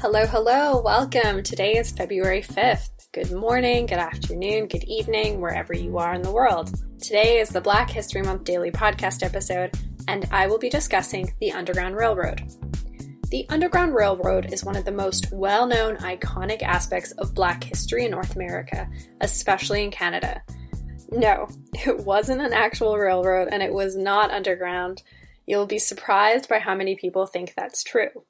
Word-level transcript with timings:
Hello, 0.00 0.24
hello, 0.24 0.80
welcome. 0.80 1.42
Today 1.42 1.76
is 1.76 1.90
February 1.90 2.40
5th. 2.40 2.88
Good 3.12 3.32
morning, 3.32 3.84
good 3.84 3.98
afternoon, 3.98 4.66
good 4.66 4.84
evening, 4.84 5.42
wherever 5.42 5.74
you 5.74 5.98
are 5.98 6.14
in 6.14 6.22
the 6.22 6.32
world. 6.32 6.72
Today 7.02 7.38
is 7.38 7.50
the 7.50 7.60
Black 7.60 7.90
History 7.90 8.22
Month 8.22 8.44
Daily 8.44 8.70
Podcast 8.70 9.22
episode, 9.22 9.74
and 10.08 10.26
I 10.32 10.46
will 10.46 10.56
be 10.56 10.70
discussing 10.70 11.34
the 11.38 11.52
Underground 11.52 11.96
Railroad. 11.96 12.50
The 13.24 13.44
Underground 13.50 13.94
Railroad 13.94 14.54
is 14.54 14.64
one 14.64 14.74
of 14.74 14.86
the 14.86 14.90
most 14.90 15.30
well 15.32 15.66
known, 15.66 15.98
iconic 15.98 16.62
aspects 16.62 17.12
of 17.18 17.34
Black 17.34 17.62
history 17.62 18.06
in 18.06 18.10
North 18.10 18.34
America, 18.34 18.88
especially 19.20 19.84
in 19.84 19.90
Canada. 19.90 20.42
No, 21.10 21.46
it 21.74 22.06
wasn't 22.06 22.40
an 22.40 22.54
actual 22.54 22.96
railroad 22.96 23.48
and 23.52 23.62
it 23.62 23.74
was 23.74 23.98
not 23.98 24.30
underground. 24.30 25.02
You'll 25.44 25.66
be 25.66 25.78
surprised 25.78 26.48
by 26.48 26.58
how 26.58 26.74
many 26.74 26.96
people 26.96 27.26
think 27.26 27.52
that's 27.54 27.84
true. 27.84 28.24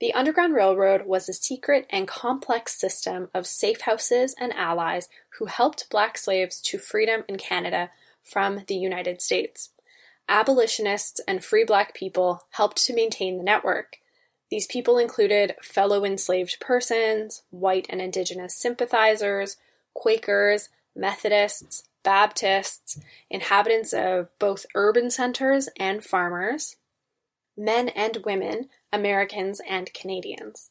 The 0.00 0.14
Underground 0.14 0.54
Railroad 0.54 1.06
was 1.06 1.28
a 1.28 1.32
secret 1.32 1.86
and 1.90 2.06
complex 2.06 2.78
system 2.78 3.30
of 3.34 3.46
safe 3.46 3.80
houses 3.80 4.34
and 4.38 4.52
allies 4.52 5.08
who 5.38 5.46
helped 5.46 5.90
black 5.90 6.16
slaves 6.16 6.60
to 6.62 6.78
freedom 6.78 7.24
in 7.28 7.36
Canada 7.36 7.90
from 8.22 8.62
the 8.68 8.76
United 8.76 9.20
States. 9.20 9.70
Abolitionists 10.28 11.20
and 11.26 11.42
free 11.42 11.64
black 11.64 11.94
people 11.94 12.44
helped 12.50 12.76
to 12.84 12.94
maintain 12.94 13.38
the 13.38 13.42
network. 13.42 13.96
These 14.50 14.66
people 14.66 14.98
included 14.98 15.56
fellow 15.62 16.04
enslaved 16.04 16.60
persons, 16.60 17.42
white 17.50 17.86
and 17.88 18.00
indigenous 18.00 18.54
sympathizers, 18.54 19.56
Quakers, 19.94 20.68
Methodists, 20.94 21.82
Baptists, 22.04 23.00
inhabitants 23.28 23.92
of 23.92 24.28
both 24.38 24.64
urban 24.74 25.10
centers 25.10 25.68
and 25.76 26.04
farmers, 26.04 26.76
men 27.56 27.88
and 27.88 28.18
women, 28.24 28.68
Americans 28.92 29.60
and 29.68 29.92
Canadians. 29.92 30.70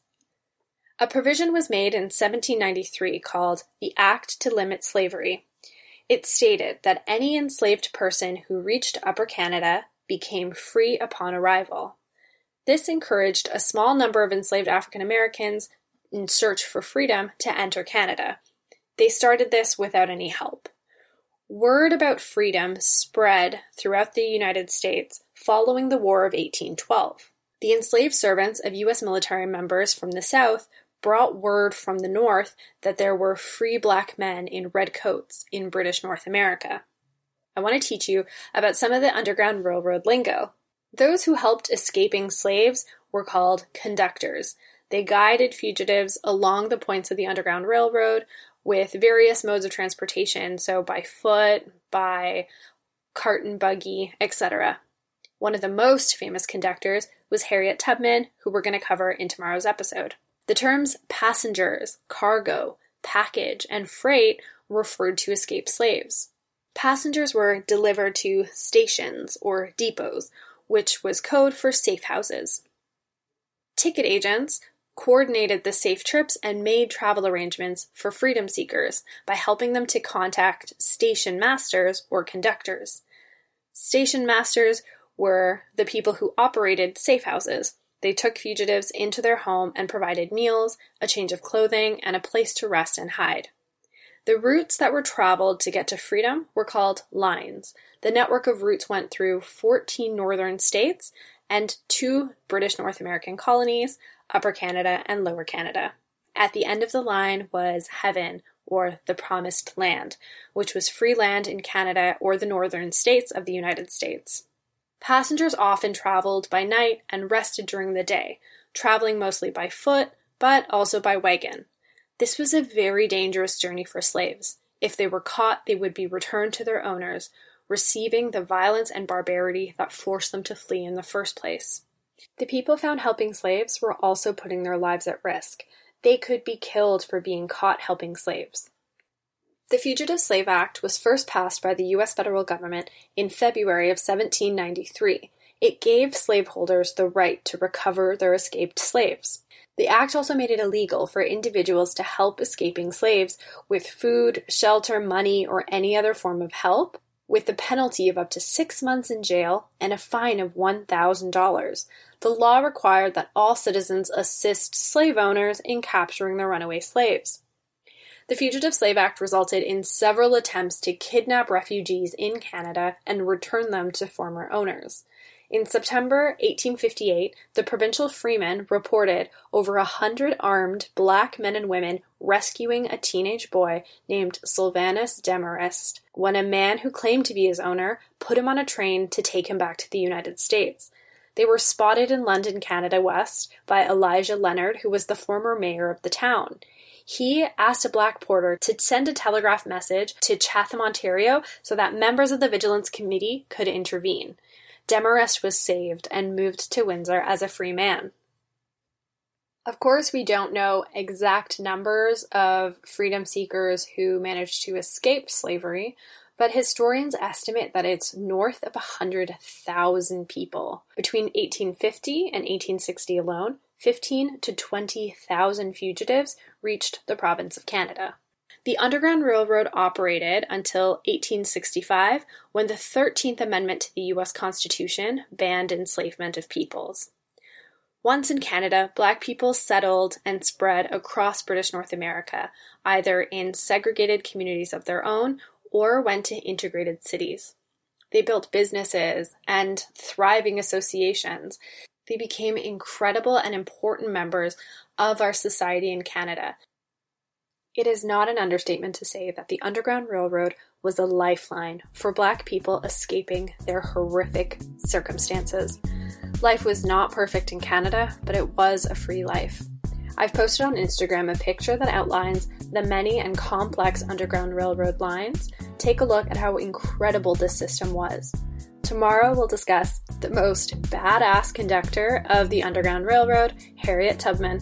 A 0.98 1.06
provision 1.06 1.52
was 1.52 1.70
made 1.70 1.94
in 1.94 2.04
1793 2.04 3.20
called 3.20 3.62
the 3.80 3.94
Act 3.96 4.40
to 4.40 4.52
Limit 4.52 4.82
Slavery. 4.82 5.46
It 6.08 6.26
stated 6.26 6.78
that 6.82 7.04
any 7.06 7.36
enslaved 7.36 7.92
person 7.92 8.42
who 8.48 8.60
reached 8.60 8.98
Upper 9.04 9.26
Canada 9.26 9.84
became 10.08 10.52
free 10.52 10.98
upon 10.98 11.34
arrival. 11.34 11.96
This 12.66 12.88
encouraged 12.88 13.48
a 13.52 13.60
small 13.60 13.94
number 13.94 14.24
of 14.24 14.32
enslaved 14.32 14.68
African 14.68 15.00
Americans 15.00 15.68
in 16.10 16.26
search 16.26 16.64
for 16.64 16.82
freedom 16.82 17.30
to 17.38 17.56
enter 17.56 17.84
Canada. 17.84 18.40
They 18.96 19.08
started 19.08 19.50
this 19.50 19.78
without 19.78 20.10
any 20.10 20.28
help. 20.28 20.68
Word 21.48 21.92
about 21.92 22.20
freedom 22.20 22.76
spread 22.80 23.60
throughout 23.78 24.14
the 24.14 24.22
United 24.22 24.70
States 24.70 25.22
following 25.34 25.88
the 25.88 25.96
War 25.96 26.26
of 26.26 26.32
1812. 26.32 27.30
The 27.60 27.72
enslaved 27.72 28.14
servants 28.14 28.60
of 28.60 28.74
U.S. 28.74 29.02
military 29.02 29.46
members 29.46 29.92
from 29.92 30.12
the 30.12 30.22
South 30.22 30.68
brought 31.02 31.36
word 31.36 31.74
from 31.74 31.98
the 31.98 32.08
North 32.08 32.54
that 32.82 32.98
there 32.98 33.14
were 33.14 33.36
free 33.36 33.78
black 33.78 34.18
men 34.18 34.46
in 34.46 34.70
red 34.72 34.92
coats 34.92 35.44
in 35.50 35.70
British 35.70 36.02
North 36.02 36.26
America. 36.26 36.82
I 37.56 37.60
want 37.60 37.80
to 37.80 37.88
teach 37.88 38.08
you 38.08 38.24
about 38.54 38.76
some 38.76 38.92
of 38.92 39.02
the 39.02 39.14
Underground 39.14 39.64
Railroad 39.64 40.06
lingo. 40.06 40.52
Those 40.96 41.24
who 41.24 41.34
helped 41.34 41.70
escaping 41.70 42.30
slaves 42.30 42.86
were 43.10 43.24
called 43.24 43.66
conductors. 43.74 44.56
They 44.90 45.02
guided 45.02 45.54
fugitives 45.54 46.18
along 46.24 46.68
the 46.68 46.78
points 46.78 47.10
of 47.10 47.16
the 47.16 47.26
Underground 47.26 47.66
Railroad 47.66 48.24
with 48.64 48.94
various 49.00 49.44
modes 49.44 49.64
of 49.64 49.70
transportation, 49.70 50.58
so 50.58 50.82
by 50.82 51.02
foot, 51.02 51.72
by 51.90 52.46
cart 53.14 53.44
and 53.44 53.58
buggy, 53.58 54.14
etc. 54.20 54.78
One 55.38 55.54
of 55.54 55.60
the 55.60 55.68
most 55.68 56.16
famous 56.16 56.46
conductors 56.46 57.08
was 57.30 57.44
Harriet 57.44 57.78
Tubman, 57.78 58.26
who 58.38 58.50
we're 58.50 58.62
going 58.62 58.78
to 58.78 58.84
cover 58.84 59.10
in 59.10 59.28
tomorrow's 59.28 59.66
episode. 59.66 60.16
The 60.46 60.54
terms 60.54 60.96
passengers, 61.08 61.98
cargo, 62.08 62.78
package, 63.02 63.66
and 63.70 63.88
freight 63.88 64.40
referred 64.68 65.18
to 65.18 65.32
escaped 65.32 65.68
slaves. 65.68 66.30
Passengers 66.74 67.34
were 67.34 67.60
delivered 67.60 68.14
to 68.16 68.46
stations 68.52 69.38
or 69.40 69.72
depots, 69.76 70.30
which 70.66 71.02
was 71.02 71.20
code 71.20 71.54
for 71.54 71.72
safe 71.72 72.04
houses. 72.04 72.62
Ticket 73.76 74.04
agents 74.04 74.60
coordinated 74.96 75.62
the 75.62 75.72
safe 75.72 76.02
trips 76.02 76.36
and 76.42 76.64
made 76.64 76.90
travel 76.90 77.26
arrangements 77.26 77.86
for 77.94 78.10
freedom 78.10 78.48
seekers 78.48 79.04
by 79.26 79.34
helping 79.34 79.72
them 79.72 79.86
to 79.86 80.00
contact 80.00 80.72
station 80.82 81.38
masters 81.38 82.04
or 82.10 82.24
conductors. 82.24 83.02
Station 83.72 84.26
masters 84.26 84.82
were 85.18 85.64
the 85.76 85.84
people 85.84 86.14
who 86.14 86.32
operated 86.38 86.96
safe 86.96 87.24
houses. 87.24 87.74
They 88.00 88.14
took 88.14 88.38
fugitives 88.38 88.90
into 88.92 89.20
their 89.20 89.36
home 89.36 89.72
and 89.76 89.88
provided 89.88 90.32
meals, 90.32 90.78
a 91.00 91.06
change 91.06 91.32
of 91.32 91.42
clothing, 91.42 92.02
and 92.02 92.16
a 92.16 92.20
place 92.20 92.54
to 92.54 92.68
rest 92.68 92.96
and 92.96 93.10
hide. 93.12 93.48
The 94.24 94.38
routes 94.38 94.76
that 94.78 94.92
were 94.92 95.02
traveled 95.02 95.60
to 95.60 95.70
get 95.70 95.88
to 95.88 95.96
freedom 95.96 96.46
were 96.54 96.64
called 96.64 97.02
lines. 97.10 97.74
The 98.02 98.10
network 98.10 98.46
of 98.46 98.62
routes 98.62 98.88
went 98.88 99.10
through 99.10 99.40
14 99.40 100.14
northern 100.14 100.58
states 100.58 101.12
and 101.50 101.76
two 101.88 102.30
British 102.46 102.78
North 102.78 103.00
American 103.00 103.36
colonies, 103.36 103.98
Upper 104.32 104.52
Canada 104.52 105.02
and 105.06 105.24
Lower 105.24 105.44
Canada. 105.44 105.92
At 106.36 106.52
the 106.52 106.64
end 106.64 106.82
of 106.82 106.92
the 106.92 107.00
line 107.00 107.48
was 107.50 107.88
heaven, 107.88 108.42
or 108.66 109.00
the 109.06 109.14
promised 109.14 109.76
land, 109.76 110.16
which 110.52 110.74
was 110.74 110.88
free 110.88 111.14
land 111.14 111.48
in 111.48 111.60
Canada 111.60 112.16
or 112.20 112.36
the 112.36 112.46
northern 112.46 112.92
states 112.92 113.30
of 113.30 113.44
the 113.44 113.52
United 113.52 113.90
States. 113.90 114.44
Passengers 115.00 115.54
often 115.54 115.92
traveled 115.92 116.50
by 116.50 116.64
night 116.64 117.02
and 117.08 117.30
rested 117.30 117.66
during 117.66 117.94
the 117.94 118.02
day, 118.02 118.40
traveling 118.74 119.18
mostly 119.18 119.50
by 119.50 119.68
foot, 119.68 120.10
but 120.38 120.66
also 120.70 121.00
by 121.00 121.16
wagon. 121.16 121.66
This 122.18 122.38
was 122.38 122.52
a 122.52 122.62
very 122.62 123.06
dangerous 123.06 123.58
journey 123.58 123.84
for 123.84 124.02
slaves. 124.02 124.58
If 124.80 124.96
they 124.96 125.06
were 125.06 125.20
caught, 125.20 125.66
they 125.66 125.74
would 125.74 125.94
be 125.94 126.06
returned 126.06 126.52
to 126.54 126.64
their 126.64 126.84
owners, 126.84 127.30
receiving 127.68 128.30
the 128.30 128.42
violence 128.42 128.90
and 128.90 129.06
barbarity 129.06 129.74
that 129.78 129.92
forced 129.92 130.32
them 130.32 130.42
to 130.44 130.54
flee 130.54 130.84
in 130.84 130.94
the 130.94 131.02
first 131.02 131.36
place. 131.36 131.82
The 132.38 132.46
people 132.46 132.76
found 132.76 133.00
helping 133.00 133.34
slaves 133.34 133.80
were 133.80 133.94
also 133.94 134.32
putting 134.32 134.62
their 134.62 134.78
lives 134.78 135.06
at 135.06 135.22
risk. 135.22 135.64
They 136.02 136.16
could 136.16 136.44
be 136.44 136.56
killed 136.56 137.04
for 137.04 137.20
being 137.20 137.48
caught 137.48 137.82
helping 137.82 138.16
slaves. 138.16 138.70
The 139.70 139.76
Fugitive 139.76 140.18
Slave 140.18 140.48
Act 140.48 140.82
was 140.82 140.96
first 140.96 141.26
passed 141.26 141.60
by 141.60 141.74
the 141.74 141.84
U.S. 141.88 142.14
federal 142.14 142.42
government 142.42 142.88
in 143.16 143.28
February 143.28 143.90
of 143.90 143.98
1793. 143.98 145.30
It 145.60 145.82
gave 145.82 146.16
slaveholders 146.16 146.94
the 146.94 147.06
right 147.06 147.44
to 147.44 147.58
recover 147.58 148.16
their 148.16 148.32
escaped 148.32 148.78
slaves. 148.78 149.42
The 149.76 149.86
act 149.86 150.16
also 150.16 150.34
made 150.34 150.50
it 150.50 150.58
illegal 150.58 151.06
for 151.06 151.20
individuals 151.20 151.92
to 151.94 152.02
help 152.02 152.40
escaping 152.40 152.92
slaves 152.92 153.36
with 153.68 153.86
food, 153.86 154.42
shelter, 154.48 155.00
money, 155.00 155.46
or 155.46 155.66
any 155.68 155.94
other 155.94 156.14
form 156.14 156.40
of 156.40 156.52
help, 156.52 156.98
with 157.28 157.44
the 157.44 157.52
penalty 157.52 158.08
of 158.08 158.16
up 158.16 158.30
to 158.30 158.40
six 158.40 158.82
months 158.82 159.10
in 159.10 159.22
jail 159.22 159.68
and 159.78 159.92
a 159.92 159.98
fine 159.98 160.40
of 160.40 160.54
$1,000. 160.54 161.86
The 162.20 162.28
law 162.30 162.60
required 162.60 163.12
that 163.14 163.30
all 163.36 163.54
citizens 163.54 164.08
assist 164.08 164.74
slave 164.74 165.18
owners 165.18 165.60
in 165.60 165.82
capturing 165.82 166.38
their 166.38 166.48
runaway 166.48 166.80
slaves. 166.80 167.42
The 168.28 168.36
Fugitive 168.36 168.74
Slave 168.74 168.98
Act 168.98 169.22
resulted 169.22 169.62
in 169.62 169.82
several 169.82 170.34
attempts 170.34 170.78
to 170.80 170.92
kidnap 170.92 171.48
refugees 171.48 172.14
in 172.18 172.40
Canada 172.40 172.96
and 173.06 173.26
return 173.26 173.70
them 173.70 173.90
to 173.92 174.06
former 174.06 174.50
owners. 174.52 175.04
In 175.48 175.64
September 175.64 176.36
1858, 176.40 177.34
the 177.54 177.62
Provincial 177.62 178.10
Freeman 178.10 178.66
reported 178.68 179.30
over 179.50 179.78
a 179.78 179.84
hundred 179.84 180.36
armed 180.40 180.88
black 180.94 181.38
men 181.38 181.56
and 181.56 181.70
women 181.70 182.00
rescuing 182.20 182.84
a 182.90 182.98
teenage 182.98 183.50
boy 183.50 183.82
named 184.10 184.40
Sylvanus 184.44 185.22
Demarest 185.22 186.02
when 186.12 186.36
a 186.36 186.42
man 186.42 186.78
who 186.78 186.90
claimed 186.90 187.24
to 187.26 187.34
be 187.34 187.46
his 187.46 187.58
owner 187.58 187.98
put 188.18 188.36
him 188.36 188.46
on 188.46 188.58
a 188.58 188.64
train 188.64 189.08
to 189.08 189.22
take 189.22 189.48
him 189.48 189.56
back 189.56 189.78
to 189.78 189.90
the 189.90 190.00
United 190.00 190.38
States. 190.38 190.90
They 191.38 191.44
were 191.44 191.56
spotted 191.56 192.10
in 192.10 192.24
London, 192.24 192.58
Canada 192.58 193.00
West 193.00 193.54
by 193.64 193.86
Elijah 193.86 194.34
Leonard, 194.34 194.78
who 194.78 194.90
was 194.90 195.06
the 195.06 195.14
former 195.14 195.56
mayor 195.56 195.88
of 195.88 196.02
the 196.02 196.10
town. 196.10 196.58
He 197.06 197.46
asked 197.56 197.84
a 197.84 197.88
black 197.88 198.20
porter 198.20 198.58
to 198.60 198.74
send 198.80 199.06
a 199.06 199.12
telegraph 199.12 199.64
message 199.64 200.14
to 200.22 200.34
Chatham, 200.34 200.80
Ontario, 200.80 201.42
so 201.62 201.76
that 201.76 201.94
members 201.94 202.32
of 202.32 202.40
the 202.40 202.48
Vigilance 202.48 202.90
Committee 202.90 203.46
could 203.50 203.68
intervene. 203.68 204.36
Demarest 204.88 205.44
was 205.44 205.56
saved 205.56 206.08
and 206.10 206.34
moved 206.34 206.72
to 206.72 206.82
Windsor 206.82 207.20
as 207.20 207.40
a 207.40 207.46
free 207.46 207.72
man. 207.72 208.10
Of 209.64 209.78
course, 209.78 210.12
we 210.12 210.24
don't 210.24 210.52
know 210.52 210.86
exact 210.92 211.60
numbers 211.60 212.24
of 212.32 212.78
freedom 212.84 213.24
seekers 213.24 213.86
who 213.94 214.18
managed 214.18 214.64
to 214.64 214.74
escape 214.74 215.30
slavery, 215.30 215.96
but 216.38 216.52
historians 216.52 217.16
estimate 217.20 217.72
that 217.74 217.84
it's 217.84 218.16
north 218.16 218.62
of 218.62 218.74
100,000 218.74 220.28
people. 220.28 220.84
Between 220.96 221.24
1850 221.24 222.26
and 222.26 222.44
1860 222.44 223.18
alone, 223.18 223.56
15 223.78 224.40
to 224.40 224.52
20,000 224.52 225.72
fugitives 225.74 226.36
reached 226.62 227.00
the 227.06 227.16
province 227.16 227.56
of 227.56 227.66
Canada. 227.66 228.14
The 228.64 228.78
Underground 228.78 229.24
Railroad 229.24 229.68
operated 229.72 230.44
until 230.48 231.00
1865 231.06 232.24
when 232.52 232.66
the 232.66 232.74
13th 232.74 233.40
Amendment 233.40 233.80
to 233.82 233.94
the 233.94 234.02
U.S. 234.02 234.32
Constitution 234.32 235.24
banned 235.32 235.72
enslavement 235.72 236.36
of 236.36 236.48
peoples. 236.48 237.10
Once 238.02 238.30
in 238.30 238.38
Canada, 238.38 238.92
Black 238.94 239.20
people 239.20 239.52
settled 239.52 240.18
and 240.24 240.44
spread 240.44 240.90
across 240.92 241.42
British 241.42 241.72
North 241.72 241.92
America, 241.92 242.50
either 242.84 243.22
in 243.22 243.54
segregated 243.54 244.22
communities 244.22 244.72
of 244.72 244.84
their 244.84 245.04
own 245.04 245.40
or 245.70 246.00
went 246.00 246.24
to 246.26 246.36
integrated 246.36 247.06
cities. 247.06 247.54
They 248.12 248.22
built 248.22 248.52
businesses 248.52 249.34
and 249.46 249.84
thriving 249.94 250.58
associations. 250.58 251.58
They 252.08 252.16
became 252.16 252.56
incredible 252.56 253.36
and 253.36 253.54
important 253.54 254.10
members 254.10 254.56
of 254.96 255.20
our 255.20 255.32
society 255.32 255.92
in 255.92 256.02
Canada. 256.02 256.56
It 257.74 257.86
is 257.86 258.04
not 258.04 258.28
an 258.28 258.38
understatement 258.38 258.94
to 258.96 259.04
say 259.04 259.30
that 259.30 259.48
the 259.48 259.60
Underground 259.62 260.08
Railroad 260.08 260.54
was 260.82 260.98
a 260.98 261.06
lifeline 261.06 261.82
for 261.92 262.12
Black 262.12 262.44
people 262.44 262.80
escaping 262.80 263.54
their 263.66 263.80
horrific 263.80 264.58
circumstances. 264.78 265.78
Life 266.40 266.64
was 266.64 266.84
not 266.84 267.12
perfect 267.12 267.52
in 267.52 267.60
Canada, 267.60 268.16
but 268.24 268.34
it 268.34 268.56
was 268.56 268.84
a 268.84 268.94
free 268.94 269.24
life. 269.24 269.62
I've 270.20 270.32
posted 270.32 270.66
on 270.66 270.74
Instagram 270.74 271.32
a 271.32 271.38
picture 271.38 271.76
that 271.76 271.94
outlines 271.94 272.48
the 272.72 272.82
many 272.82 273.20
and 273.20 273.38
complex 273.38 274.02
Underground 274.08 274.54
Railroad 274.54 275.00
lines. 275.00 275.52
Take 275.78 276.00
a 276.00 276.04
look 276.04 276.28
at 276.28 276.36
how 276.36 276.56
incredible 276.56 277.36
this 277.36 277.56
system 277.56 277.92
was. 277.92 278.34
Tomorrow 278.82 279.34
we'll 279.34 279.46
discuss 279.46 280.00
the 280.20 280.30
most 280.30 280.82
badass 280.82 281.54
conductor 281.54 282.24
of 282.30 282.50
the 282.50 282.64
Underground 282.64 283.06
Railroad, 283.06 283.54
Harriet 283.76 284.18
Tubman, 284.18 284.60